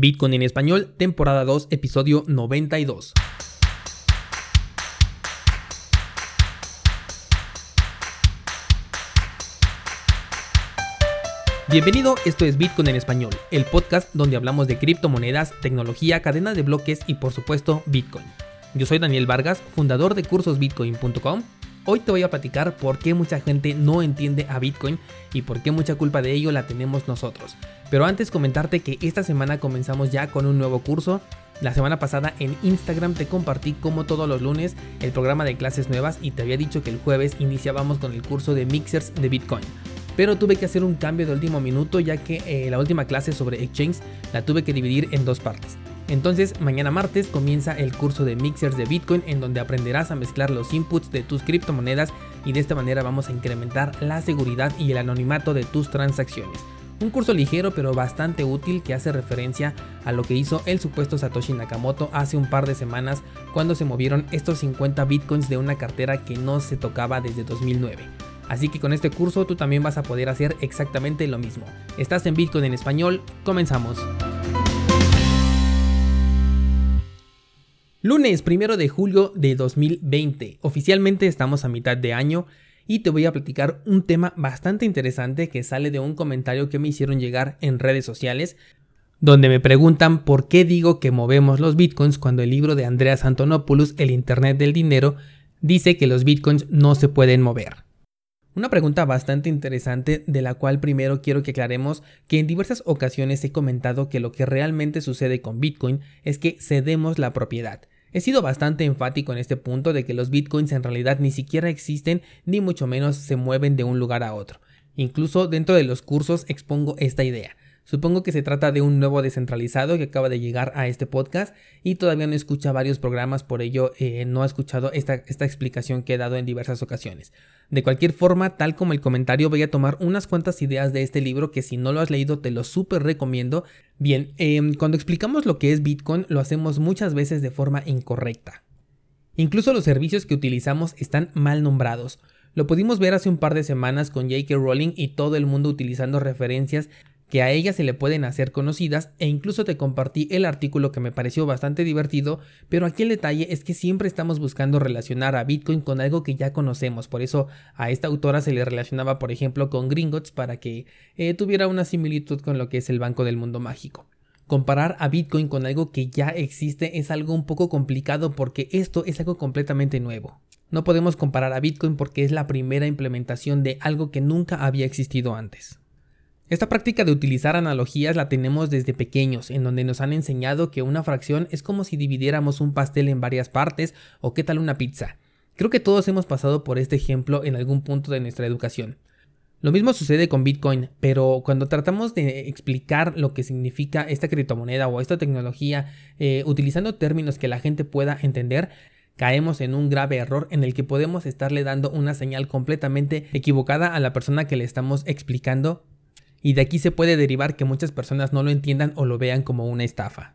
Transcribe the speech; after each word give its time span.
Bitcoin 0.00 0.32
en 0.32 0.42
español, 0.42 0.94
temporada 0.96 1.44
2, 1.44 1.68
episodio 1.70 2.24
92. 2.26 3.12
Bienvenido, 11.70 12.16
esto 12.24 12.44
es 12.46 12.56
Bitcoin 12.56 12.88
en 12.88 12.96
español, 12.96 13.30
el 13.52 13.64
podcast 13.64 14.08
donde 14.12 14.36
hablamos 14.36 14.66
de 14.66 14.78
criptomonedas, 14.78 15.52
tecnología, 15.60 16.20
cadena 16.22 16.54
de 16.54 16.62
bloques 16.62 17.00
y 17.06 17.14
por 17.14 17.32
supuesto 17.32 17.82
Bitcoin. 17.86 18.24
Yo 18.74 18.86
soy 18.86 18.98
Daniel 18.98 19.26
Vargas, 19.26 19.62
fundador 19.74 20.14
de 20.14 20.24
cursosbitcoin.com 20.24 21.42
Hoy 21.92 21.98
te 21.98 22.12
voy 22.12 22.22
a 22.22 22.30
platicar 22.30 22.76
por 22.76 23.00
qué 23.00 23.14
mucha 23.14 23.40
gente 23.40 23.74
no 23.74 24.00
entiende 24.00 24.46
a 24.48 24.60
Bitcoin 24.60 25.00
y 25.32 25.42
por 25.42 25.60
qué 25.60 25.72
mucha 25.72 25.96
culpa 25.96 26.22
de 26.22 26.30
ello 26.30 26.52
la 26.52 26.68
tenemos 26.68 27.08
nosotros. 27.08 27.56
Pero 27.90 28.04
antes 28.04 28.30
comentarte 28.30 28.78
que 28.78 28.96
esta 29.02 29.24
semana 29.24 29.58
comenzamos 29.58 30.12
ya 30.12 30.28
con 30.28 30.46
un 30.46 30.56
nuevo 30.56 30.84
curso. 30.84 31.20
La 31.60 31.74
semana 31.74 31.98
pasada 31.98 32.32
en 32.38 32.54
Instagram 32.62 33.14
te 33.14 33.26
compartí 33.26 33.72
como 33.72 34.04
todos 34.04 34.28
los 34.28 34.40
lunes 34.40 34.76
el 35.00 35.10
programa 35.10 35.44
de 35.44 35.56
clases 35.56 35.88
nuevas 35.88 36.20
y 36.22 36.30
te 36.30 36.42
había 36.42 36.56
dicho 36.56 36.84
que 36.84 36.90
el 36.90 37.00
jueves 37.00 37.34
iniciábamos 37.40 37.98
con 37.98 38.12
el 38.12 38.22
curso 38.22 38.54
de 38.54 38.66
mixers 38.66 39.12
de 39.12 39.28
Bitcoin. 39.28 39.64
Pero 40.16 40.38
tuve 40.38 40.54
que 40.54 40.66
hacer 40.66 40.84
un 40.84 40.94
cambio 40.94 41.26
de 41.26 41.32
último 41.32 41.60
minuto 41.60 41.98
ya 41.98 42.18
que 42.18 42.40
eh, 42.46 42.70
la 42.70 42.78
última 42.78 43.06
clase 43.06 43.32
sobre 43.32 43.64
exchange 43.64 43.96
la 44.32 44.42
tuve 44.42 44.62
que 44.62 44.72
dividir 44.72 45.08
en 45.10 45.24
dos 45.24 45.40
partes. 45.40 45.76
Entonces, 46.10 46.60
mañana 46.60 46.90
martes 46.90 47.28
comienza 47.28 47.72
el 47.78 47.96
curso 47.96 48.24
de 48.24 48.34
mixers 48.34 48.76
de 48.76 48.84
Bitcoin 48.84 49.22
en 49.28 49.40
donde 49.40 49.60
aprenderás 49.60 50.10
a 50.10 50.16
mezclar 50.16 50.50
los 50.50 50.74
inputs 50.74 51.12
de 51.12 51.22
tus 51.22 51.44
criptomonedas 51.44 52.12
y 52.44 52.52
de 52.52 52.58
esta 52.58 52.74
manera 52.74 53.04
vamos 53.04 53.28
a 53.28 53.32
incrementar 53.32 54.02
la 54.02 54.20
seguridad 54.20 54.72
y 54.76 54.90
el 54.90 54.98
anonimato 54.98 55.54
de 55.54 55.62
tus 55.62 55.88
transacciones. 55.88 56.58
Un 57.00 57.10
curso 57.10 57.32
ligero 57.32 57.70
pero 57.70 57.94
bastante 57.94 58.42
útil 58.42 58.82
que 58.82 58.92
hace 58.92 59.12
referencia 59.12 59.72
a 60.04 60.10
lo 60.10 60.24
que 60.24 60.34
hizo 60.34 60.62
el 60.66 60.80
supuesto 60.80 61.16
Satoshi 61.16 61.52
Nakamoto 61.52 62.10
hace 62.12 62.36
un 62.36 62.50
par 62.50 62.66
de 62.66 62.74
semanas 62.74 63.22
cuando 63.54 63.76
se 63.76 63.84
movieron 63.84 64.26
estos 64.32 64.58
50 64.58 65.04
bitcoins 65.04 65.48
de 65.48 65.58
una 65.58 65.78
cartera 65.78 66.24
que 66.24 66.36
no 66.36 66.58
se 66.58 66.76
tocaba 66.76 67.20
desde 67.20 67.44
2009. 67.44 68.02
Así 68.48 68.68
que 68.68 68.80
con 68.80 68.92
este 68.92 69.10
curso 69.10 69.46
tú 69.46 69.54
también 69.54 69.84
vas 69.84 69.96
a 69.96 70.02
poder 70.02 70.28
hacer 70.28 70.56
exactamente 70.60 71.28
lo 71.28 71.38
mismo. 71.38 71.64
Estás 71.98 72.26
en 72.26 72.34
Bitcoin 72.34 72.64
en 72.64 72.74
español, 72.74 73.22
comenzamos. 73.44 73.96
Lunes 78.02 78.42
1 78.46 78.78
de 78.78 78.88
julio 78.88 79.30
de 79.36 79.54
2020. 79.54 80.56
Oficialmente 80.62 81.26
estamos 81.26 81.66
a 81.66 81.68
mitad 81.68 81.98
de 81.98 82.14
año 82.14 82.46
y 82.86 83.00
te 83.00 83.10
voy 83.10 83.26
a 83.26 83.32
platicar 83.32 83.82
un 83.84 84.04
tema 84.04 84.32
bastante 84.38 84.86
interesante 84.86 85.50
que 85.50 85.62
sale 85.62 85.90
de 85.90 86.00
un 86.00 86.14
comentario 86.14 86.70
que 86.70 86.78
me 86.78 86.88
hicieron 86.88 87.20
llegar 87.20 87.58
en 87.60 87.78
redes 87.78 88.06
sociales 88.06 88.56
donde 89.20 89.50
me 89.50 89.60
preguntan 89.60 90.24
por 90.24 90.48
qué 90.48 90.64
digo 90.64 90.98
que 90.98 91.10
movemos 91.10 91.60
los 91.60 91.76
bitcoins 91.76 92.16
cuando 92.16 92.42
el 92.42 92.48
libro 92.48 92.74
de 92.74 92.86
Andreas 92.86 93.26
Antonopoulos, 93.26 93.92
El 93.98 94.10
Internet 94.10 94.56
del 94.56 94.72
Dinero, 94.72 95.16
dice 95.60 95.98
que 95.98 96.06
los 96.06 96.24
bitcoins 96.24 96.70
no 96.70 96.94
se 96.94 97.10
pueden 97.10 97.42
mover. 97.42 97.84
Una 98.54 98.70
pregunta 98.70 99.04
bastante 99.04 99.50
interesante 99.50 100.24
de 100.26 100.42
la 100.42 100.54
cual 100.54 100.80
primero 100.80 101.20
quiero 101.20 101.42
que 101.42 101.50
aclaremos 101.50 102.02
que 102.28 102.38
en 102.38 102.46
diversas 102.46 102.82
ocasiones 102.86 103.44
he 103.44 103.52
comentado 103.52 104.08
que 104.08 104.20
lo 104.20 104.32
que 104.32 104.46
realmente 104.46 105.02
sucede 105.02 105.40
con 105.40 105.60
Bitcoin 105.60 106.00
es 106.24 106.38
que 106.38 106.56
cedemos 106.58 107.18
la 107.18 107.32
propiedad. 107.32 107.82
He 108.12 108.20
sido 108.20 108.42
bastante 108.42 108.84
enfático 108.84 109.32
en 109.32 109.38
este 109.38 109.56
punto 109.56 109.92
de 109.92 110.04
que 110.04 110.14
los 110.14 110.30
bitcoins 110.30 110.72
en 110.72 110.82
realidad 110.82 111.18
ni 111.20 111.30
siquiera 111.30 111.68
existen 111.68 112.22
ni 112.44 112.60
mucho 112.60 112.86
menos 112.86 113.16
se 113.16 113.36
mueven 113.36 113.76
de 113.76 113.84
un 113.84 113.98
lugar 113.98 114.22
a 114.22 114.34
otro. 114.34 114.60
Incluso 114.96 115.46
dentro 115.46 115.74
de 115.74 115.84
los 115.84 116.02
cursos 116.02 116.44
expongo 116.48 116.96
esta 116.98 117.24
idea. 117.24 117.56
Supongo 117.84 118.22
que 118.22 118.32
se 118.32 118.42
trata 118.42 118.72
de 118.72 118.82
un 118.82 119.00
nuevo 119.00 119.22
descentralizado 119.22 119.96
que 119.96 120.04
acaba 120.04 120.28
de 120.28 120.38
llegar 120.38 120.72
a 120.76 120.86
este 120.86 121.06
podcast 121.06 121.54
y 121.82 121.96
todavía 121.96 122.26
no 122.26 122.34
escucha 122.34 122.72
varios 122.72 122.98
programas, 122.98 123.42
por 123.42 123.62
ello 123.62 123.92
eh, 123.98 124.24
no 124.26 124.42
ha 124.42 124.46
escuchado 124.46 124.92
esta, 124.92 125.14
esta 125.14 125.44
explicación 125.44 126.02
que 126.02 126.14
he 126.14 126.18
dado 126.18 126.36
en 126.36 126.46
diversas 126.46 126.82
ocasiones. 126.82 127.32
De 127.70 127.84
cualquier 127.84 128.12
forma, 128.12 128.56
tal 128.56 128.74
como 128.74 128.92
el 128.92 129.00
comentario, 129.00 129.48
voy 129.48 129.62
a 129.62 129.70
tomar 129.70 129.96
unas 130.00 130.26
cuantas 130.26 130.60
ideas 130.60 130.92
de 130.92 131.02
este 131.02 131.20
libro 131.20 131.52
que 131.52 131.62
si 131.62 131.76
no 131.76 131.92
lo 131.92 132.00
has 132.00 132.10
leído 132.10 132.40
te 132.40 132.50
lo 132.50 132.64
súper 132.64 133.04
recomiendo. 133.04 133.64
Bien, 133.98 134.32
em, 134.38 134.74
cuando 134.74 134.96
explicamos 134.96 135.46
lo 135.46 135.58
que 135.58 135.72
es 135.72 135.82
Bitcoin 135.82 136.26
lo 136.28 136.40
hacemos 136.40 136.80
muchas 136.80 137.14
veces 137.14 137.42
de 137.42 137.52
forma 137.52 137.82
incorrecta. 137.86 138.64
Incluso 139.36 139.72
los 139.72 139.84
servicios 139.84 140.26
que 140.26 140.34
utilizamos 140.34 140.94
están 140.98 141.30
mal 141.34 141.62
nombrados. 141.62 142.18
Lo 142.54 142.66
pudimos 142.66 142.98
ver 142.98 143.14
hace 143.14 143.28
un 143.28 143.38
par 143.38 143.54
de 143.54 143.62
semanas 143.62 144.10
con 144.10 144.28
J.K. 144.28 144.56
Rowling 144.56 144.92
y 144.96 145.14
todo 145.14 145.36
el 145.36 145.46
mundo 145.46 145.68
utilizando 145.68 146.18
referencias 146.18 146.88
que 147.30 147.42
a 147.42 147.50
ella 147.50 147.72
se 147.72 147.84
le 147.84 147.94
pueden 147.94 148.24
hacer 148.24 148.52
conocidas 148.52 149.12
e 149.18 149.26
incluso 149.26 149.64
te 149.64 149.76
compartí 149.76 150.28
el 150.30 150.44
artículo 150.44 150.92
que 150.92 151.00
me 151.00 151.12
pareció 151.12 151.46
bastante 151.46 151.84
divertido, 151.84 152.40
pero 152.68 152.86
aquí 152.86 153.04
el 153.04 153.08
detalle 153.08 153.46
es 153.50 153.64
que 153.64 153.72
siempre 153.72 154.08
estamos 154.08 154.40
buscando 154.40 154.78
relacionar 154.78 155.36
a 155.36 155.44
Bitcoin 155.44 155.80
con 155.80 156.00
algo 156.00 156.22
que 156.22 156.34
ya 156.34 156.52
conocemos, 156.52 157.08
por 157.08 157.22
eso 157.22 157.46
a 157.74 157.90
esta 157.90 158.08
autora 158.08 158.40
se 158.40 158.52
le 158.52 158.64
relacionaba 158.64 159.18
por 159.18 159.32
ejemplo 159.32 159.70
con 159.70 159.88
Gringotts 159.88 160.32
para 160.32 160.58
que 160.58 160.86
eh, 161.16 161.34
tuviera 161.34 161.68
una 161.68 161.84
similitud 161.84 162.40
con 162.40 162.58
lo 162.58 162.68
que 162.68 162.78
es 162.78 162.90
el 162.90 162.98
Banco 162.98 163.24
del 163.24 163.36
Mundo 163.36 163.60
Mágico. 163.60 164.06
Comparar 164.46 164.96
a 164.98 165.08
Bitcoin 165.08 165.46
con 165.46 165.64
algo 165.64 165.92
que 165.92 166.08
ya 166.08 166.28
existe 166.28 166.98
es 166.98 167.12
algo 167.12 167.34
un 167.34 167.46
poco 167.46 167.68
complicado 167.68 168.32
porque 168.32 168.68
esto 168.72 169.04
es 169.06 169.20
algo 169.20 169.38
completamente 169.38 170.00
nuevo. 170.00 170.40
No 170.70 170.84
podemos 170.84 171.16
comparar 171.16 171.52
a 171.52 171.60
Bitcoin 171.60 171.96
porque 171.96 172.24
es 172.24 172.32
la 172.32 172.46
primera 172.46 172.86
implementación 172.86 173.62
de 173.62 173.78
algo 173.80 174.10
que 174.10 174.20
nunca 174.20 174.64
había 174.64 174.86
existido 174.86 175.34
antes. 175.34 175.79
Esta 176.50 176.68
práctica 176.68 177.04
de 177.04 177.12
utilizar 177.12 177.54
analogías 177.54 178.16
la 178.16 178.28
tenemos 178.28 178.70
desde 178.70 178.92
pequeños, 178.92 179.52
en 179.52 179.62
donde 179.62 179.84
nos 179.84 180.00
han 180.00 180.12
enseñado 180.12 180.72
que 180.72 180.82
una 180.82 181.04
fracción 181.04 181.46
es 181.52 181.62
como 181.62 181.84
si 181.84 181.96
dividiéramos 181.96 182.60
un 182.60 182.74
pastel 182.74 183.08
en 183.08 183.20
varias 183.20 183.48
partes 183.48 183.94
o 184.20 184.34
qué 184.34 184.42
tal 184.42 184.58
una 184.58 184.76
pizza. 184.76 185.16
Creo 185.54 185.70
que 185.70 185.78
todos 185.78 186.08
hemos 186.08 186.26
pasado 186.26 186.64
por 186.64 186.80
este 186.80 186.96
ejemplo 186.96 187.44
en 187.44 187.54
algún 187.54 187.82
punto 187.82 188.10
de 188.10 188.18
nuestra 188.18 188.46
educación. 188.46 188.98
Lo 189.60 189.70
mismo 189.70 189.92
sucede 189.92 190.28
con 190.28 190.42
Bitcoin, 190.42 190.90
pero 190.98 191.42
cuando 191.44 191.68
tratamos 191.68 192.16
de 192.16 192.48
explicar 192.48 193.16
lo 193.16 193.32
que 193.32 193.44
significa 193.44 194.02
esta 194.02 194.26
criptomoneda 194.26 194.88
o 194.88 195.00
esta 195.00 195.18
tecnología 195.18 195.92
eh, 196.18 196.42
utilizando 196.46 196.96
términos 196.96 197.38
que 197.38 197.46
la 197.46 197.60
gente 197.60 197.84
pueda 197.84 198.18
entender, 198.20 198.70
caemos 199.14 199.60
en 199.60 199.76
un 199.76 199.88
grave 199.88 200.16
error 200.16 200.48
en 200.50 200.64
el 200.64 200.74
que 200.74 200.82
podemos 200.82 201.26
estarle 201.26 201.62
dando 201.62 201.90
una 201.90 202.14
señal 202.14 202.48
completamente 202.48 203.28
equivocada 203.32 203.94
a 203.94 204.00
la 204.00 204.12
persona 204.12 204.48
que 204.48 204.56
le 204.56 204.64
estamos 204.64 205.04
explicando 205.06 205.84
y 206.42 206.54
de 206.54 206.62
aquí 206.62 206.78
se 206.78 206.90
puede 206.90 207.16
derivar 207.16 207.56
que 207.56 207.64
muchas 207.64 207.92
personas 207.92 208.32
no 208.32 208.42
lo 208.42 208.50
entiendan 208.50 208.92
o 208.96 209.04
lo 209.04 209.18
vean 209.18 209.42
como 209.42 209.66
una 209.66 209.84
estafa. 209.84 210.34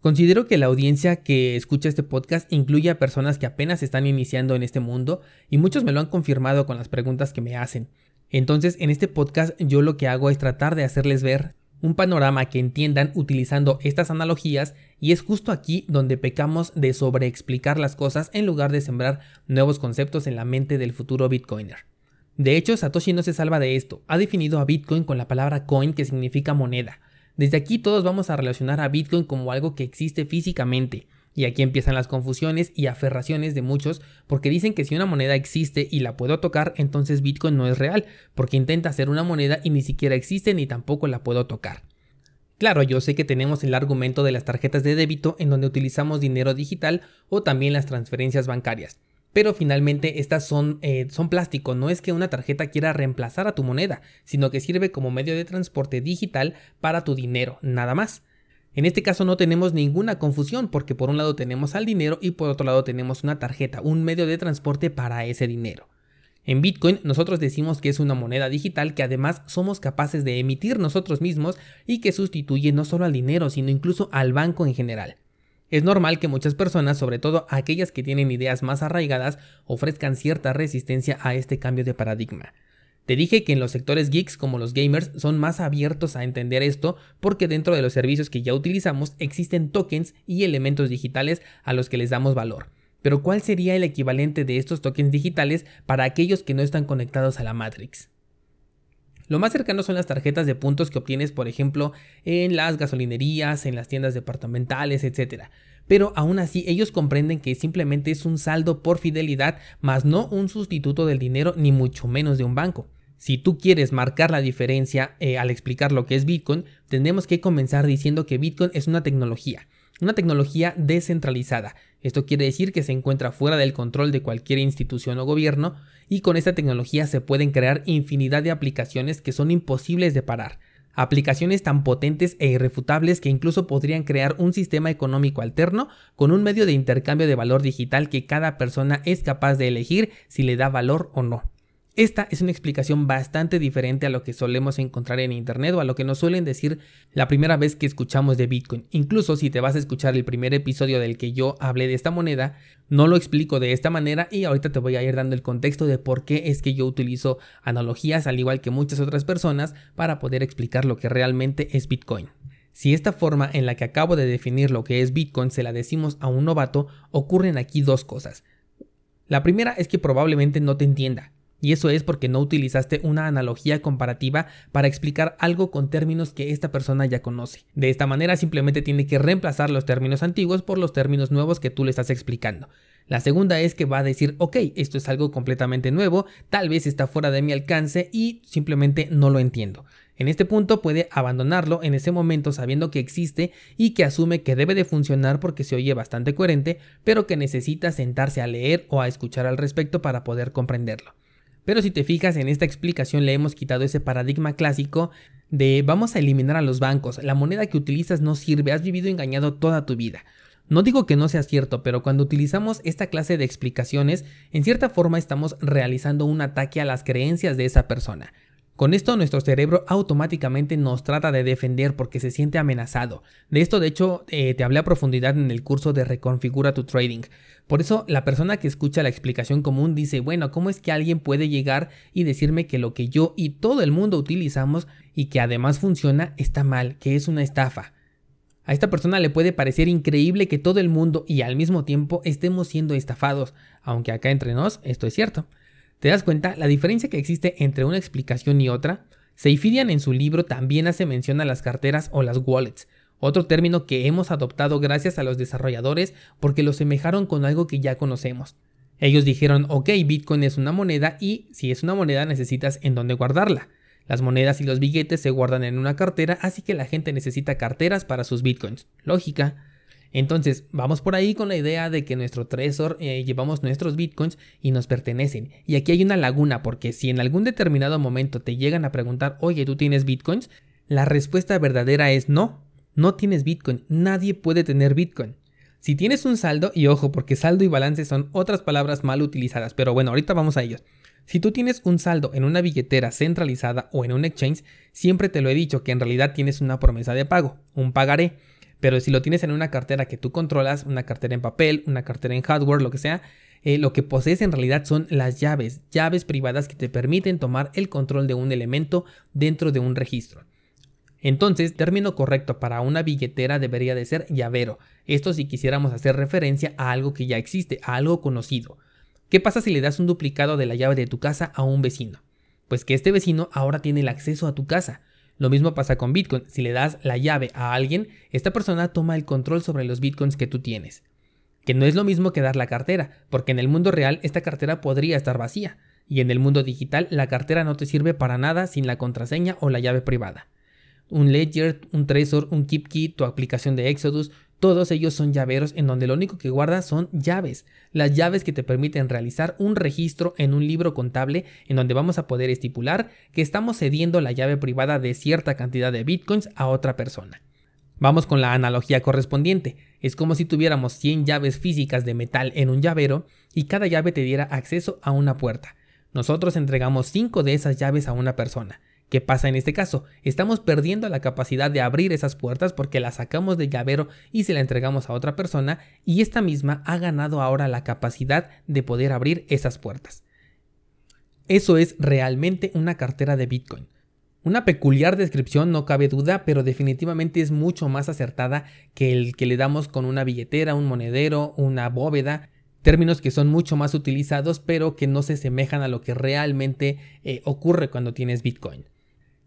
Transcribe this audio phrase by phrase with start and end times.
[0.00, 4.54] Considero que la audiencia que escucha este podcast incluye a personas que apenas están iniciando
[4.54, 7.88] en este mundo y muchos me lo han confirmado con las preguntas que me hacen.
[8.30, 12.46] Entonces en este podcast yo lo que hago es tratar de hacerles ver un panorama
[12.46, 18.30] que entiendan utilizando estas analogías y es justo aquí donde pecamos de sobreexplicar las cosas
[18.32, 21.86] en lugar de sembrar nuevos conceptos en la mente del futuro Bitcoiner.
[22.38, 24.04] De hecho, Satoshi no se salva de esto.
[24.06, 27.00] Ha definido a Bitcoin con la palabra coin que significa moneda.
[27.36, 31.08] Desde aquí todos vamos a relacionar a Bitcoin como algo que existe físicamente.
[31.34, 35.34] Y aquí empiezan las confusiones y aferraciones de muchos porque dicen que si una moneda
[35.34, 38.06] existe y la puedo tocar, entonces Bitcoin no es real,
[38.36, 41.82] porque intenta ser una moneda y ni siquiera existe ni tampoco la puedo tocar.
[42.56, 46.20] Claro, yo sé que tenemos el argumento de las tarjetas de débito en donde utilizamos
[46.20, 49.00] dinero digital o también las transferencias bancarias
[49.32, 53.54] pero finalmente estas son, eh, son plástico, no es que una tarjeta quiera reemplazar a
[53.54, 58.22] tu moneda, sino que sirve como medio de transporte digital para tu dinero, nada más.
[58.74, 62.32] En este caso no tenemos ninguna confusión porque por un lado tenemos al dinero y
[62.32, 65.88] por otro lado tenemos una tarjeta, un medio de transporte para ese dinero.
[66.44, 70.78] En Bitcoin nosotros decimos que es una moneda digital que además somos capaces de emitir
[70.78, 75.16] nosotros mismos y que sustituye no solo al dinero, sino incluso al banco en general.
[75.70, 80.52] Es normal que muchas personas, sobre todo aquellas que tienen ideas más arraigadas, ofrezcan cierta
[80.52, 82.54] resistencia a este cambio de paradigma.
[83.04, 86.62] Te dije que en los sectores geeks como los gamers son más abiertos a entender
[86.62, 91.72] esto porque dentro de los servicios que ya utilizamos existen tokens y elementos digitales a
[91.72, 92.70] los que les damos valor.
[93.00, 97.40] Pero ¿cuál sería el equivalente de estos tokens digitales para aquellos que no están conectados
[97.40, 98.10] a la Matrix?
[99.28, 101.92] Lo más cercano son las tarjetas de puntos que obtienes, por ejemplo,
[102.24, 105.44] en las gasolinerías, en las tiendas departamentales, etc.
[105.86, 110.48] Pero aún así ellos comprenden que simplemente es un saldo por fidelidad, más no un
[110.48, 112.88] sustituto del dinero ni mucho menos de un banco.
[113.18, 117.40] Si tú quieres marcar la diferencia eh, al explicar lo que es Bitcoin, tendremos que
[117.40, 119.66] comenzar diciendo que Bitcoin es una tecnología,
[120.00, 121.74] una tecnología descentralizada.
[122.02, 125.74] Esto quiere decir que se encuentra fuera del control de cualquier institución o gobierno
[126.08, 130.58] y con esta tecnología se pueden crear infinidad de aplicaciones que son imposibles de parar.
[130.94, 136.42] Aplicaciones tan potentes e irrefutables que incluso podrían crear un sistema económico alterno con un
[136.42, 140.56] medio de intercambio de valor digital que cada persona es capaz de elegir si le
[140.56, 141.44] da valor o no.
[141.98, 145.84] Esta es una explicación bastante diferente a lo que solemos encontrar en Internet o a
[145.84, 146.78] lo que nos suelen decir
[147.12, 148.86] la primera vez que escuchamos de Bitcoin.
[148.92, 152.12] Incluso si te vas a escuchar el primer episodio del que yo hablé de esta
[152.12, 152.56] moneda,
[152.88, 155.88] no lo explico de esta manera y ahorita te voy a ir dando el contexto
[155.88, 160.20] de por qué es que yo utilizo analogías al igual que muchas otras personas para
[160.20, 162.28] poder explicar lo que realmente es Bitcoin.
[162.70, 165.72] Si esta forma en la que acabo de definir lo que es Bitcoin se la
[165.72, 168.44] decimos a un novato, ocurren aquí dos cosas.
[169.26, 171.32] La primera es que probablemente no te entienda.
[171.60, 176.50] Y eso es porque no utilizaste una analogía comparativa para explicar algo con términos que
[176.50, 177.64] esta persona ya conoce.
[177.74, 181.70] De esta manera simplemente tiene que reemplazar los términos antiguos por los términos nuevos que
[181.70, 182.68] tú le estás explicando.
[183.08, 186.86] La segunda es que va a decir, ok, esto es algo completamente nuevo, tal vez
[186.86, 189.86] está fuera de mi alcance y simplemente no lo entiendo.
[190.18, 194.56] En este punto puede abandonarlo en ese momento sabiendo que existe y que asume que
[194.56, 199.00] debe de funcionar porque se oye bastante coherente, pero que necesita sentarse a leer o
[199.00, 201.14] a escuchar al respecto para poder comprenderlo.
[201.68, 205.10] Pero si te fijas en esta explicación le hemos quitado ese paradigma clásico
[205.50, 209.08] de vamos a eliminar a los bancos, la moneda que utilizas no sirve, has vivido
[209.08, 210.24] engañado toda tu vida.
[210.70, 214.88] No digo que no sea cierto, pero cuando utilizamos esta clase de explicaciones, en cierta
[214.88, 218.32] forma estamos realizando un ataque a las creencias de esa persona.
[218.78, 223.24] Con esto nuestro cerebro automáticamente nos trata de defender porque se siente amenazado.
[223.50, 226.84] De esto de hecho eh, te hablé a profundidad en el curso de Reconfigura tu
[226.84, 227.22] Trading.
[227.66, 231.18] Por eso la persona que escucha la explicación común dice, bueno, ¿cómo es que alguien
[231.18, 235.40] puede llegar y decirme que lo que yo y todo el mundo utilizamos y que
[235.40, 237.94] además funciona está mal, que es una estafa?
[238.62, 242.22] A esta persona le puede parecer increíble que todo el mundo y al mismo tiempo
[242.24, 245.48] estemos siendo estafados, aunque acá entre nos esto es cierto.
[246.00, 249.06] ¿Te das cuenta la diferencia que existe entre una explicación y otra?
[249.34, 252.88] Seifidian en su libro también hace mención a las carteras o las wallets,
[253.20, 257.80] otro término que hemos adoptado gracias a los desarrolladores porque lo semejaron con algo que
[257.80, 258.56] ya conocemos.
[259.00, 263.14] Ellos dijeron, ok, Bitcoin es una moneda y si es una moneda necesitas en dónde
[263.14, 263.68] guardarla.
[264.06, 267.58] Las monedas y los billetes se guardan en una cartera, así que la gente necesita
[267.58, 268.86] carteras para sus Bitcoins.
[269.02, 269.56] Lógica.
[270.12, 274.38] Entonces, vamos por ahí con la idea de que nuestro Trezor eh, llevamos nuestros bitcoins
[274.62, 275.50] y nos pertenecen.
[275.66, 279.36] Y aquí hay una laguna, porque si en algún determinado momento te llegan a preguntar,
[279.40, 280.50] oye, ¿tú tienes bitcoins?
[280.86, 282.64] La respuesta verdadera es no,
[282.94, 285.36] no tienes bitcoin, nadie puede tener bitcoin.
[285.80, 289.74] Si tienes un saldo, y ojo, porque saldo y balance son otras palabras mal utilizadas,
[289.74, 290.82] pero bueno, ahorita vamos a ellos.
[291.28, 295.42] Si tú tienes un saldo en una billetera centralizada o en un exchange, siempre te
[295.42, 298.38] lo he dicho que en realidad tienes una promesa de pago, un pagaré.
[298.80, 302.04] Pero si lo tienes en una cartera que tú controlas, una cartera en papel, una
[302.04, 303.22] cartera en hardware, lo que sea,
[303.62, 307.70] eh, lo que posees en realidad son las llaves, llaves privadas que te permiten tomar
[307.74, 310.44] el control de un elemento dentro de un registro.
[311.20, 314.78] Entonces, término correcto para una billetera debería de ser llavero.
[315.06, 318.78] Esto si quisiéramos hacer referencia a algo que ya existe, a algo conocido.
[319.28, 321.82] ¿Qué pasa si le das un duplicado de la llave de tu casa a un
[321.82, 322.22] vecino?
[322.68, 325.00] Pues que este vecino ahora tiene el acceso a tu casa.
[325.38, 326.44] Lo mismo pasa con Bitcoin.
[326.48, 330.36] Si le das la llave a alguien, esta persona toma el control sobre los Bitcoins
[330.36, 331.04] que tú tienes.
[331.64, 334.40] Que no es lo mismo que dar la cartera, porque en el mundo real esta
[334.40, 335.78] cartera podría estar vacía,
[336.08, 339.56] y en el mundo digital la cartera no te sirve para nada sin la contraseña
[339.60, 340.48] o la llave privada.
[341.10, 345.86] Un Ledger, un Trezor, un KeepKey, tu aplicación de Exodus, todos ellos son llaveros en
[345.86, 350.34] donde lo único que guardas son llaves, las llaves que te permiten realizar un registro
[350.36, 354.56] en un libro contable en donde vamos a poder estipular que estamos cediendo la llave
[354.56, 357.42] privada de cierta cantidad de bitcoins a otra persona.
[358.00, 359.76] Vamos con la analogía correspondiente.
[360.00, 364.12] Es como si tuviéramos 100 llaves físicas de metal en un llavero y cada llave
[364.12, 365.74] te diera acceso a una puerta.
[366.12, 368.80] Nosotros entregamos 5 de esas llaves a una persona.
[369.08, 370.04] ¿Qué pasa en este caso?
[370.22, 374.52] Estamos perdiendo la capacidad de abrir esas puertas porque las sacamos de llavero y se
[374.52, 379.12] la entregamos a otra persona y esta misma ha ganado ahora la capacidad de poder
[379.12, 380.24] abrir esas puertas.
[381.46, 383.88] Eso es realmente una cartera de Bitcoin.
[384.44, 389.46] Una peculiar descripción, no cabe duda, pero definitivamente es mucho más acertada que el que
[389.46, 392.50] le damos con una billetera, un monedero, una bóveda,
[392.82, 396.98] términos que son mucho más utilizados, pero que no se semejan a lo que realmente
[397.24, 398.84] eh, ocurre cuando tienes Bitcoin.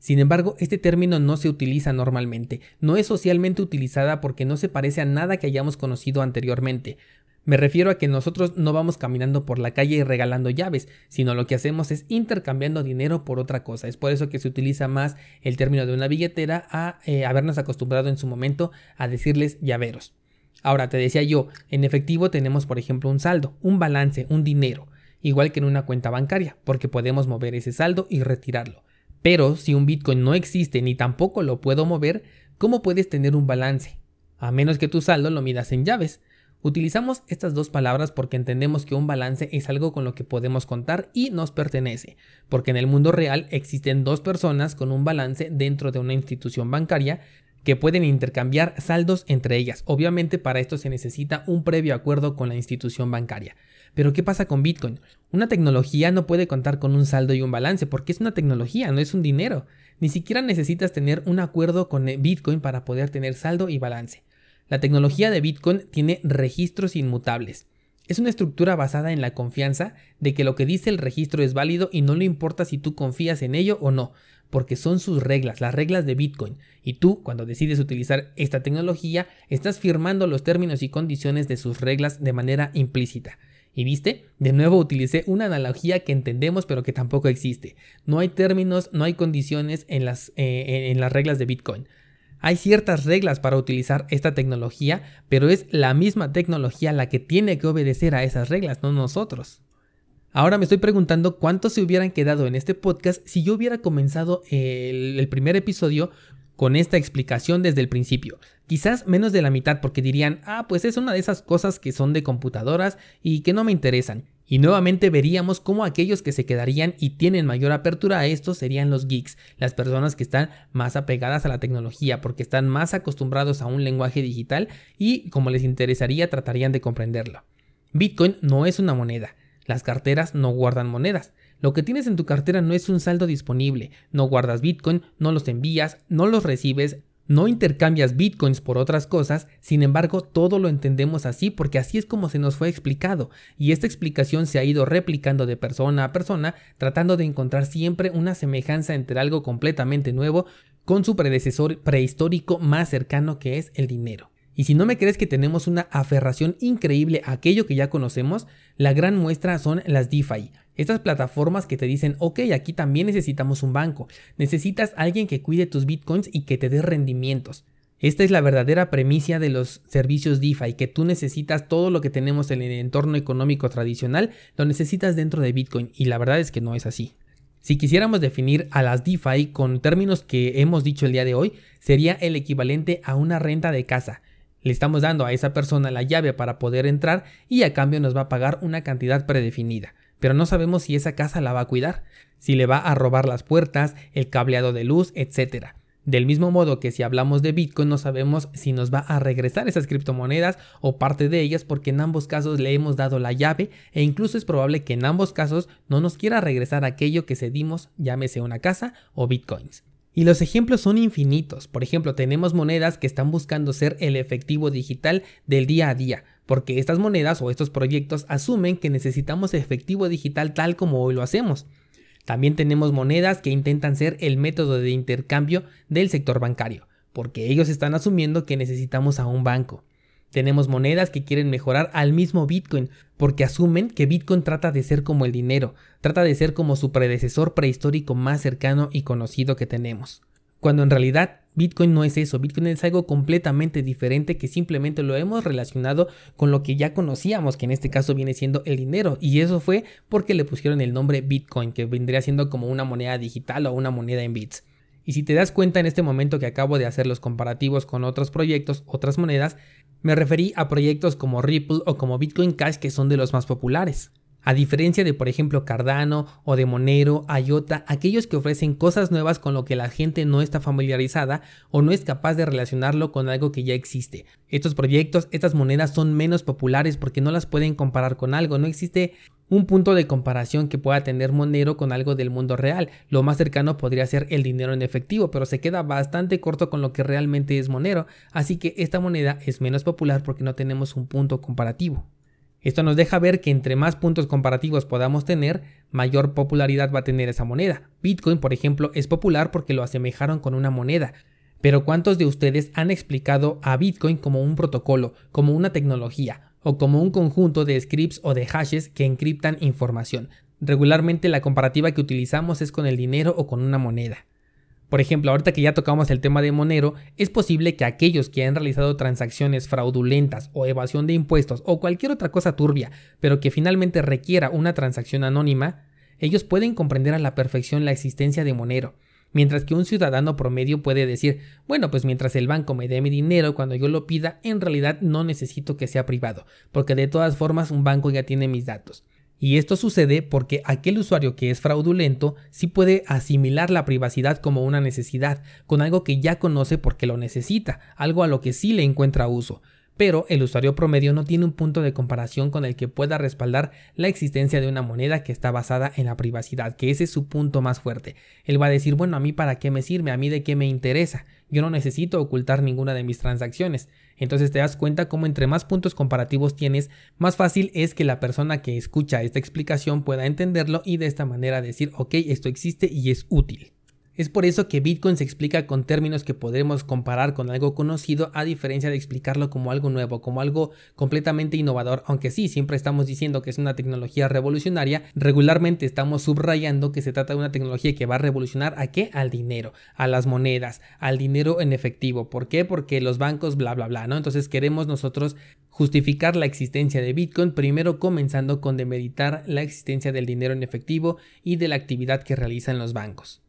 [0.02, 4.68] Sin embargo, este término no se utiliza normalmente, no es socialmente utilizada porque no se
[4.68, 6.98] parece a nada que hayamos conocido anteriormente.
[7.46, 11.36] Me refiero a que nosotros no vamos caminando por la calle y regalando llaves, sino
[11.36, 13.88] lo que hacemos es intercambiando dinero por otra cosa.
[13.88, 17.60] Es por eso que se utiliza más el término de una billetera a eh, habernos
[17.60, 20.16] acostumbrado en su momento a decirles llaveros.
[20.64, 24.88] Ahora, te decía yo, en efectivo tenemos por ejemplo un saldo, un balance, un dinero,
[25.22, 28.82] igual que en una cuenta bancaria, porque podemos mover ese saldo y retirarlo.
[29.22, 32.24] Pero si un Bitcoin no existe ni tampoco lo puedo mover,
[32.58, 33.98] ¿cómo puedes tener un balance?
[34.38, 36.22] A menos que tu saldo lo midas en llaves.
[36.64, 40.68] Utilizamos estas dos palabras porque entendemos que un balance es algo con lo que podemos
[40.68, 42.18] contar y nos pertenece,
[42.50, 46.70] porque en el mundo real existen dos personas con un balance dentro de una institución
[46.70, 47.22] bancaria
[47.64, 49.84] que pueden intercambiar saldos entre ellas.
[49.86, 53.56] Obviamente para esto se necesita un previo acuerdo con la institución bancaria.
[53.94, 55.00] Pero ¿qué pasa con Bitcoin?
[55.32, 58.92] Una tecnología no puede contar con un saldo y un balance porque es una tecnología,
[58.92, 59.66] no es un dinero.
[60.00, 64.24] Ni siquiera necesitas tener un acuerdo con Bitcoin para poder tener saldo y balance.
[64.68, 67.68] La tecnología de Bitcoin tiene registros inmutables.
[68.12, 71.54] Es una estructura basada en la confianza de que lo que dice el registro es
[71.54, 74.12] válido y no le importa si tú confías en ello o no,
[74.50, 76.58] porque son sus reglas, las reglas de Bitcoin.
[76.84, 81.80] Y tú, cuando decides utilizar esta tecnología, estás firmando los términos y condiciones de sus
[81.80, 83.40] reglas de manera implícita.
[83.74, 87.78] Y viste, de nuevo utilicé una analogía que entendemos pero que tampoco existe.
[88.06, 91.88] No hay términos, no hay condiciones en las, eh, en las reglas de Bitcoin.
[92.42, 97.60] Hay ciertas reglas para utilizar esta tecnología, pero es la misma tecnología la que tiene
[97.60, 99.62] que obedecer a esas reglas, no nosotros.
[100.34, 104.42] Ahora me estoy preguntando cuántos se hubieran quedado en este podcast si yo hubiera comenzado
[104.50, 106.10] el, el primer episodio
[106.56, 108.40] con esta explicación desde el principio.
[108.66, 111.92] Quizás menos de la mitad porque dirían, ah, pues es una de esas cosas que
[111.92, 114.26] son de computadoras y que no me interesan.
[114.52, 118.90] Y nuevamente veríamos cómo aquellos que se quedarían y tienen mayor apertura a esto serían
[118.90, 123.62] los geeks, las personas que están más apegadas a la tecnología porque están más acostumbrados
[123.62, 124.68] a un lenguaje digital
[124.98, 127.46] y como les interesaría tratarían de comprenderlo.
[127.94, 131.32] Bitcoin no es una moneda, las carteras no guardan monedas.
[131.62, 135.32] Lo que tienes en tu cartera no es un saldo disponible, no guardas Bitcoin, no
[135.32, 136.98] los envías, no los recibes,
[137.32, 142.06] no intercambias bitcoins por otras cosas, sin embargo todo lo entendemos así porque así es
[142.06, 146.12] como se nos fue explicado y esta explicación se ha ido replicando de persona a
[146.12, 150.46] persona tratando de encontrar siempre una semejanza entre algo completamente nuevo
[150.84, 154.30] con su predecesor prehistórico más cercano que es el dinero.
[154.56, 158.48] Y si no me crees que tenemos una aferración increíble a aquello que ya conocemos,
[158.78, 163.64] la gran muestra son las DeFi, estas plataformas que te dicen, ok, aquí también necesitamos
[163.64, 167.66] un banco, necesitas alguien que cuide tus bitcoins y que te dé rendimientos.
[168.00, 172.10] Esta es la verdadera premisa de los servicios DeFi, que tú necesitas todo lo que
[172.10, 176.52] tenemos en el entorno económico tradicional, lo necesitas dentro de Bitcoin y la verdad es
[176.52, 177.14] que no es así.
[177.60, 181.54] Si quisiéramos definir a las DeFi con términos que hemos dicho el día de hoy,
[181.80, 184.24] sería el equivalente a una renta de casa.
[184.62, 188.16] Le estamos dando a esa persona la llave para poder entrar y a cambio nos
[188.16, 191.68] va a pagar una cantidad predefinida pero no sabemos si esa casa la va a
[191.68, 192.04] cuidar,
[192.38, 195.70] si le va a robar las puertas, el cableado de luz, etc.
[196.06, 199.68] Del mismo modo que si hablamos de Bitcoin no sabemos si nos va a regresar
[199.68, 203.72] esas criptomonedas o parte de ellas porque en ambos casos le hemos dado la llave
[203.92, 207.90] e incluso es probable que en ambos casos no nos quiera regresar aquello que cedimos,
[207.98, 209.84] llámese una casa o Bitcoins.
[210.14, 211.68] Y los ejemplos son infinitos.
[211.68, 216.26] Por ejemplo, tenemos monedas que están buscando ser el efectivo digital del día a día,
[216.46, 221.22] porque estas monedas o estos proyectos asumen que necesitamos efectivo digital tal como hoy lo
[221.22, 221.66] hacemos.
[222.26, 227.70] También tenemos monedas que intentan ser el método de intercambio del sector bancario, porque ellos
[227.70, 229.84] están asumiendo que necesitamos a un banco.
[230.32, 235.04] Tenemos monedas que quieren mejorar al mismo Bitcoin, porque asumen que Bitcoin trata de ser
[235.04, 239.68] como el dinero, trata de ser como su predecesor prehistórico más cercano y conocido que
[239.68, 240.22] tenemos.
[240.62, 245.18] Cuando en realidad Bitcoin no es eso, Bitcoin es algo completamente diferente que simplemente lo
[245.18, 246.08] hemos relacionado
[246.38, 249.60] con lo que ya conocíamos, que en este caso viene siendo el dinero, y eso
[249.60, 253.74] fue porque le pusieron el nombre Bitcoin, que vendría siendo como una moneda digital o
[253.74, 254.64] una moneda en bits.
[255.04, 258.04] Y si te das cuenta en este momento que acabo de hacer los comparativos con
[258.04, 259.58] otros proyectos, otras monedas,
[260.02, 263.46] me referí a proyectos como Ripple o como Bitcoin Cash que son de los más
[263.46, 264.12] populares.
[264.44, 269.38] A diferencia de por ejemplo Cardano o de Monero, IOTA, aquellos que ofrecen cosas nuevas
[269.38, 273.30] con lo que la gente no está familiarizada o no es capaz de relacionarlo con
[273.30, 274.26] algo que ya existe.
[274.48, 278.66] Estos proyectos, estas monedas son menos populares porque no las pueden comparar con algo, no
[278.66, 279.14] existe
[279.52, 282.90] un punto de comparación que pueda tener Monero con algo del mundo real.
[283.10, 286.82] Lo más cercano podría ser el dinero en efectivo, pero se queda bastante corto con
[286.82, 290.96] lo que realmente es Monero, así que esta moneda es menos popular porque no tenemos
[290.96, 292.08] un punto comparativo.
[292.62, 297.04] Esto nos deja ver que entre más puntos comparativos podamos tener, mayor popularidad va a
[297.04, 297.90] tener esa moneda.
[298.02, 301.12] Bitcoin, por ejemplo, es popular porque lo asemejaron con una moneda.
[301.60, 306.78] Pero ¿cuántos de ustedes han explicado a Bitcoin como un protocolo, como una tecnología, o
[306.78, 310.30] como un conjunto de scripts o de hashes que encriptan información.
[310.60, 314.26] Regularmente la comparativa que utilizamos es con el dinero o con una moneda.
[314.90, 318.46] Por ejemplo, ahorita que ya tocamos el tema de Monero, es posible que aquellos que
[318.46, 322.92] han realizado transacciones fraudulentas o evasión de impuestos o cualquier otra cosa turbia,
[323.22, 325.86] pero que finalmente requiera una transacción anónima,
[326.20, 328.96] ellos pueden comprender a la perfección la existencia de Monero
[329.34, 333.10] Mientras que un ciudadano promedio puede decir, bueno, pues mientras el banco me dé mi
[333.10, 337.38] dinero cuando yo lo pida, en realidad no necesito que sea privado, porque de todas
[337.38, 339.06] formas un banco ya tiene mis datos.
[339.40, 344.64] Y esto sucede porque aquel usuario que es fraudulento sí puede asimilar la privacidad como
[344.64, 348.74] una necesidad, con algo que ya conoce porque lo necesita, algo a lo que sí
[348.74, 349.62] le encuentra uso
[349.98, 353.72] pero el usuario promedio no tiene un punto de comparación con el que pueda respaldar
[353.96, 357.28] la existencia de una moneda que está basada en la privacidad, que ese es su
[357.28, 358.16] punto más fuerte.
[358.46, 360.56] Él va a decir, bueno, a mí para qué me sirve, a mí de qué
[360.56, 363.90] me interesa, yo no necesito ocultar ninguna de mis transacciones.
[364.18, 368.20] Entonces te das cuenta cómo entre más puntos comparativos tienes, más fácil es que la
[368.20, 372.88] persona que escucha esta explicación pueda entenderlo y de esta manera decir, ok, esto existe
[372.92, 373.71] y es útil.
[374.18, 378.30] Es por eso que Bitcoin se explica con términos que podremos comparar con algo conocido
[378.34, 383.06] a diferencia de explicarlo como algo nuevo, como algo completamente innovador, aunque sí, siempre estamos
[383.06, 387.96] diciendo que es una tecnología revolucionaria, regularmente estamos subrayando que se trata de una tecnología
[387.96, 389.10] que va a revolucionar a qué?
[389.14, 392.30] Al dinero, a las monedas, al dinero en efectivo.
[392.30, 392.66] ¿Por qué?
[392.66, 394.18] Porque los bancos, bla, bla, bla, ¿no?
[394.18, 395.38] Entonces queremos nosotros
[395.70, 401.18] justificar la existencia de Bitcoin, primero comenzando con demeritar la existencia del dinero en efectivo
[401.44, 403.41] y de la actividad que realizan los bancos.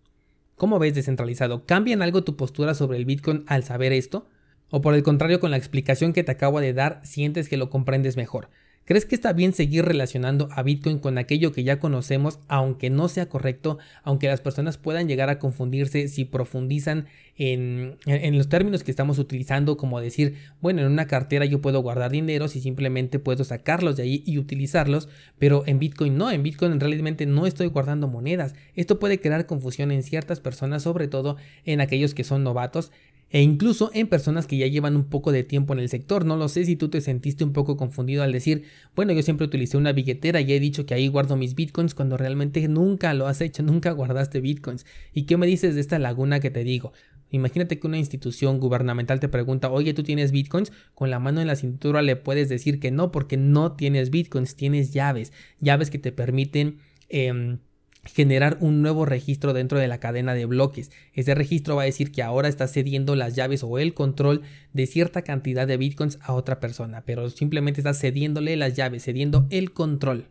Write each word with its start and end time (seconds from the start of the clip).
¿Cómo 0.62 0.78
ves 0.78 0.94
descentralizado? 0.94 1.66
¿Cambia 1.66 1.92
en 1.92 2.02
algo 2.02 2.22
tu 2.22 2.36
postura 2.36 2.74
sobre 2.74 2.96
el 2.96 3.04
Bitcoin 3.04 3.42
al 3.48 3.64
saber 3.64 3.92
esto? 3.92 4.28
¿O 4.70 4.80
por 4.80 4.94
el 4.94 5.02
contrario, 5.02 5.40
con 5.40 5.50
la 5.50 5.56
explicación 5.56 6.12
que 6.12 6.22
te 6.22 6.30
acabo 6.30 6.60
de 6.60 6.72
dar, 6.72 7.00
sientes 7.02 7.48
que 7.48 7.56
lo 7.56 7.68
comprendes 7.68 8.16
mejor? 8.16 8.48
¿Crees 8.84 9.06
que 9.06 9.14
está 9.14 9.32
bien 9.32 9.52
seguir 9.52 9.84
relacionando 9.84 10.48
a 10.50 10.62
Bitcoin 10.62 10.98
con 10.98 11.16
aquello 11.16 11.52
que 11.52 11.62
ya 11.62 11.78
conocemos, 11.78 12.40
aunque 12.48 12.90
no 12.90 13.08
sea 13.08 13.28
correcto, 13.28 13.78
aunque 14.02 14.26
las 14.26 14.40
personas 14.40 14.76
puedan 14.76 15.06
llegar 15.06 15.30
a 15.30 15.38
confundirse 15.38 16.08
si 16.08 16.24
profundizan 16.24 17.06
en, 17.36 17.96
los 18.36 18.48
términos 18.48 18.82
que 18.82 18.90
estamos 18.90 19.18
utilizando, 19.18 19.76
como 19.76 20.00
decir, 20.00 20.36
bueno, 20.60 20.80
en 20.80 20.88
una 20.88 21.06
cartera 21.06 21.44
yo 21.44 21.60
puedo 21.60 21.80
guardar 21.80 22.10
dinero 22.10 22.48
si 22.48 22.60
simplemente 22.60 23.18
puedo 23.18 23.44
sacarlos 23.44 23.96
de 23.96 24.02
ahí 24.02 24.22
y 24.26 24.38
utilizarlos, 24.38 25.08
pero 25.38 25.62
en 25.66 25.78
Bitcoin 25.78 26.18
no, 26.18 26.30
en 26.30 26.42
Bitcoin 26.42 26.78
realmente 26.80 27.24
no 27.24 27.46
estoy 27.46 27.68
guardando 27.68 28.08
monedas. 28.08 28.54
Esto 28.74 28.98
puede 28.98 29.20
crear 29.20 29.46
confusión 29.46 29.92
en 29.92 30.02
ciertas 30.02 30.40
personas, 30.40 30.82
sobre 30.82 31.08
todo 31.08 31.36
en 31.64 31.80
aquellos 31.80 32.14
que 32.14 32.24
son 32.24 32.42
novatos 32.42 32.90
e 33.32 33.40
incluso 33.40 33.90
en 33.94 34.08
personas 34.08 34.46
que 34.46 34.58
ya 34.58 34.66
llevan 34.66 34.94
un 34.94 35.04
poco 35.04 35.32
de 35.32 35.42
tiempo 35.42 35.72
en 35.72 35.78
el 35.78 35.88
sector. 35.88 36.26
No 36.26 36.36
lo 36.36 36.48
sé 36.48 36.66
si 36.66 36.76
tú 36.76 36.90
te 36.90 37.00
sentiste 37.00 37.44
un 37.44 37.54
poco 37.54 37.78
confundido 37.78 38.22
al 38.22 38.30
decir, 38.30 38.64
bueno, 38.94 39.14
yo 39.14 39.22
siempre 39.22 39.46
utilicé 39.46 39.78
una 39.78 39.92
billetera 39.92 40.42
y 40.42 40.52
he 40.52 40.60
dicho 40.60 40.84
que 40.84 40.92
ahí 40.92 41.08
guardo 41.08 41.34
mis 41.36 41.54
bitcoins 41.54 41.94
cuando 41.94 42.18
realmente 42.18 42.68
nunca 42.68 43.14
lo 43.14 43.26
has 43.26 43.40
hecho, 43.40 43.62
nunca 43.62 43.90
guardaste 43.92 44.42
bitcoins. 44.42 44.84
¿Y 45.14 45.22
qué 45.22 45.38
me 45.38 45.46
dices 45.46 45.74
de 45.74 45.80
esta 45.80 45.98
laguna 45.98 46.40
que 46.40 46.50
te 46.50 46.62
digo? 46.62 46.92
Imagínate 47.30 47.78
que 47.78 47.86
una 47.86 47.96
institución 47.96 48.60
gubernamental 48.60 49.18
te 49.18 49.30
pregunta, 49.30 49.70
oye, 49.70 49.94
¿tú 49.94 50.02
tienes 50.02 50.30
bitcoins? 50.30 50.70
Con 50.94 51.08
la 51.08 51.18
mano 51.18 51.40
en 51.40 51.46
la 51.46 51.56
cintura 51.56 52.02
le 52.02 52.16
puedes 52.16 52.50
decir 52.50 52.80
que 52.80 52.90
no, 52.90 53.10
porque 53.12 53.38
no 53.38 53.72
tienes 53.72 54.10
bitcoins, 54.10 54.56
tienes 54.56 54.92
llaves, 54.92 55.32
llaves 55.58 55.88
que 55.88 55.98
te 55.98 56.12
permiten... 56.12 56.80
Eh, 57.08 57.56
generar 58.04 58.58
un 58.60 58.82
nuevo 58.82 59.06
registro 59.06 59.52
dentro 59.52 59.78
de 59.78 59.88
la 59.88 59.98
cadena 59.98 60.34
de 60.34 60.46
bloques. 60.46 60.90
Ese 61.14 61.34
registro 61.34 61.76
va 61.76 61.82
a 61.82 61.86
decir 61.86 62.10
que 62.10 62.22
ahora 62.22 62.48
está 62.48 62.66
cediendo 62.66 63.14
las 63.14 63.36
llaves 63.36 63.62
o 63.62 63.78
el 63.78 63.94
control 63.94 64.42
de 64.72 64.86
cierta 64.86 65.22
cantidad 65.22 65.66
de 65.66 65.76
bitcoins 65.76 66.18
a 66.22 66.32
otra 66.32 66.58
persona, 66.58 67.02
pero 67.06 67.30
simplemente 67.30 67.80
está 67.80 67.94
cediéndole 67.94 68.56
las 68.56 68.74
llaves, 68.74 69.04
cediendo 69.04 69.46
el 69.50 69.72
control. 69.72 70.26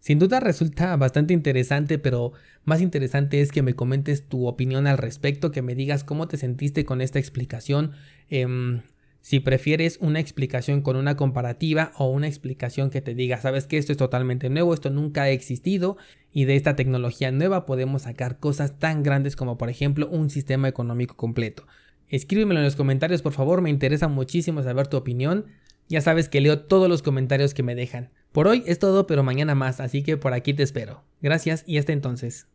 Sin 0.00 0.18
duda 0.18 0.40
resulta 0.40 0.96
bastante 0.96 1.32
interesante, 1.32 1.96
pero 1.98 2.32
más 2.64 2.80
interesante 2.80 3.40
es 3.40 3.52
que 3.52 3.62
me 3.62 3.74
comentes 3.74 4.26
tu 4.26 4.48
opinión 4.48 4.88
al 4.88 4.98
respecto, 4.98 5.52
que 5.52 5.62
me 5.62 5.76
digas 5.76 6.02
cómo 6.02 6.26
te 6.26 6.38
sentiste 6.38 6.84
con 6.84 7.00
esta 7.00 7.20
explicación. 7.20 7.92
Em, 8.28 8.80
si 9.22 9.38
prefieres 9.38 9.98
una 10.00 10.18
explicación 10.18 10.82
con 10.82 10.96
una 10.96 11.16
comparativa 11.16 11.92
o 11.96 12.10
una 12.10 12.26
explicación 12.26 12.90
que 12.90 13.00
te 13.00 13.14
diga, 13.14 13.40
sabes 13.40 13.68
que 13.68 13.78
esto 13.78 13.92
es 13.92 13.98
totalmente 13.98 14.50
nuevo, 14.50 14.74
esto 14.74 14.90
nunca 14.90 15.22
ha 15.22 15.30
existido 15.30 15.96
y 16.32 16.44
de 16.44 16.56
esta 16.56 16.74
tecnología 16.74 17.30
nueva 17.30 17.64
podemos 17.64 18.02
sacar 18.02 18.40
cosas 18.40 18.80
tan 18.80 19.04
grandes 19.04 19.36
como 19.36 19.56
por 19.58 19.70
ejemplo 19.70 20.08
un 20.08 20.28
sistema 20.28 20.66
económico 20.66 21.16
completo. 21.16 21.68
Escríbemelo 22.08 22.58
en 22.58 22.66
los 22.66 22.74
comentarios 22.74 23.22
por 23.22 23.32
favor, 23.32 23.62
me 23.62 23.70
interesa 23.70 24.08
muchísimo 24.08 24.60
saber 24.64 24.88
tu 24.88 24.96
opinión. 24.96 25.46
Ya 25.88 26.00
sabes 26.00 26.28
que 26.28 26.40
leo 26.40 26.60
todos 26.60 26.88
los 26.88 27.02
comentarios 27.02 27.54
que 27.54 27.62
me 27.62 27.76
dejan. 27.76 28.10
Por 28.32 28.48
hoy 28.48 28.64
es 28.66 28.80
todo, 28.80 29.06
pero 29.06 29.22
mañana 29.22 29.54
más, 29.54 29.78
así 29.78 30.02
que 30.02 30.16
por 30.16 30.32
aquí 30.32 30.52
te 30.52 30.64
espero. 30.64 31.04
Gracias 31.20 31.62
y 31.66 31.78
hasta 31.78 31.92
entonces. 31.92 32.48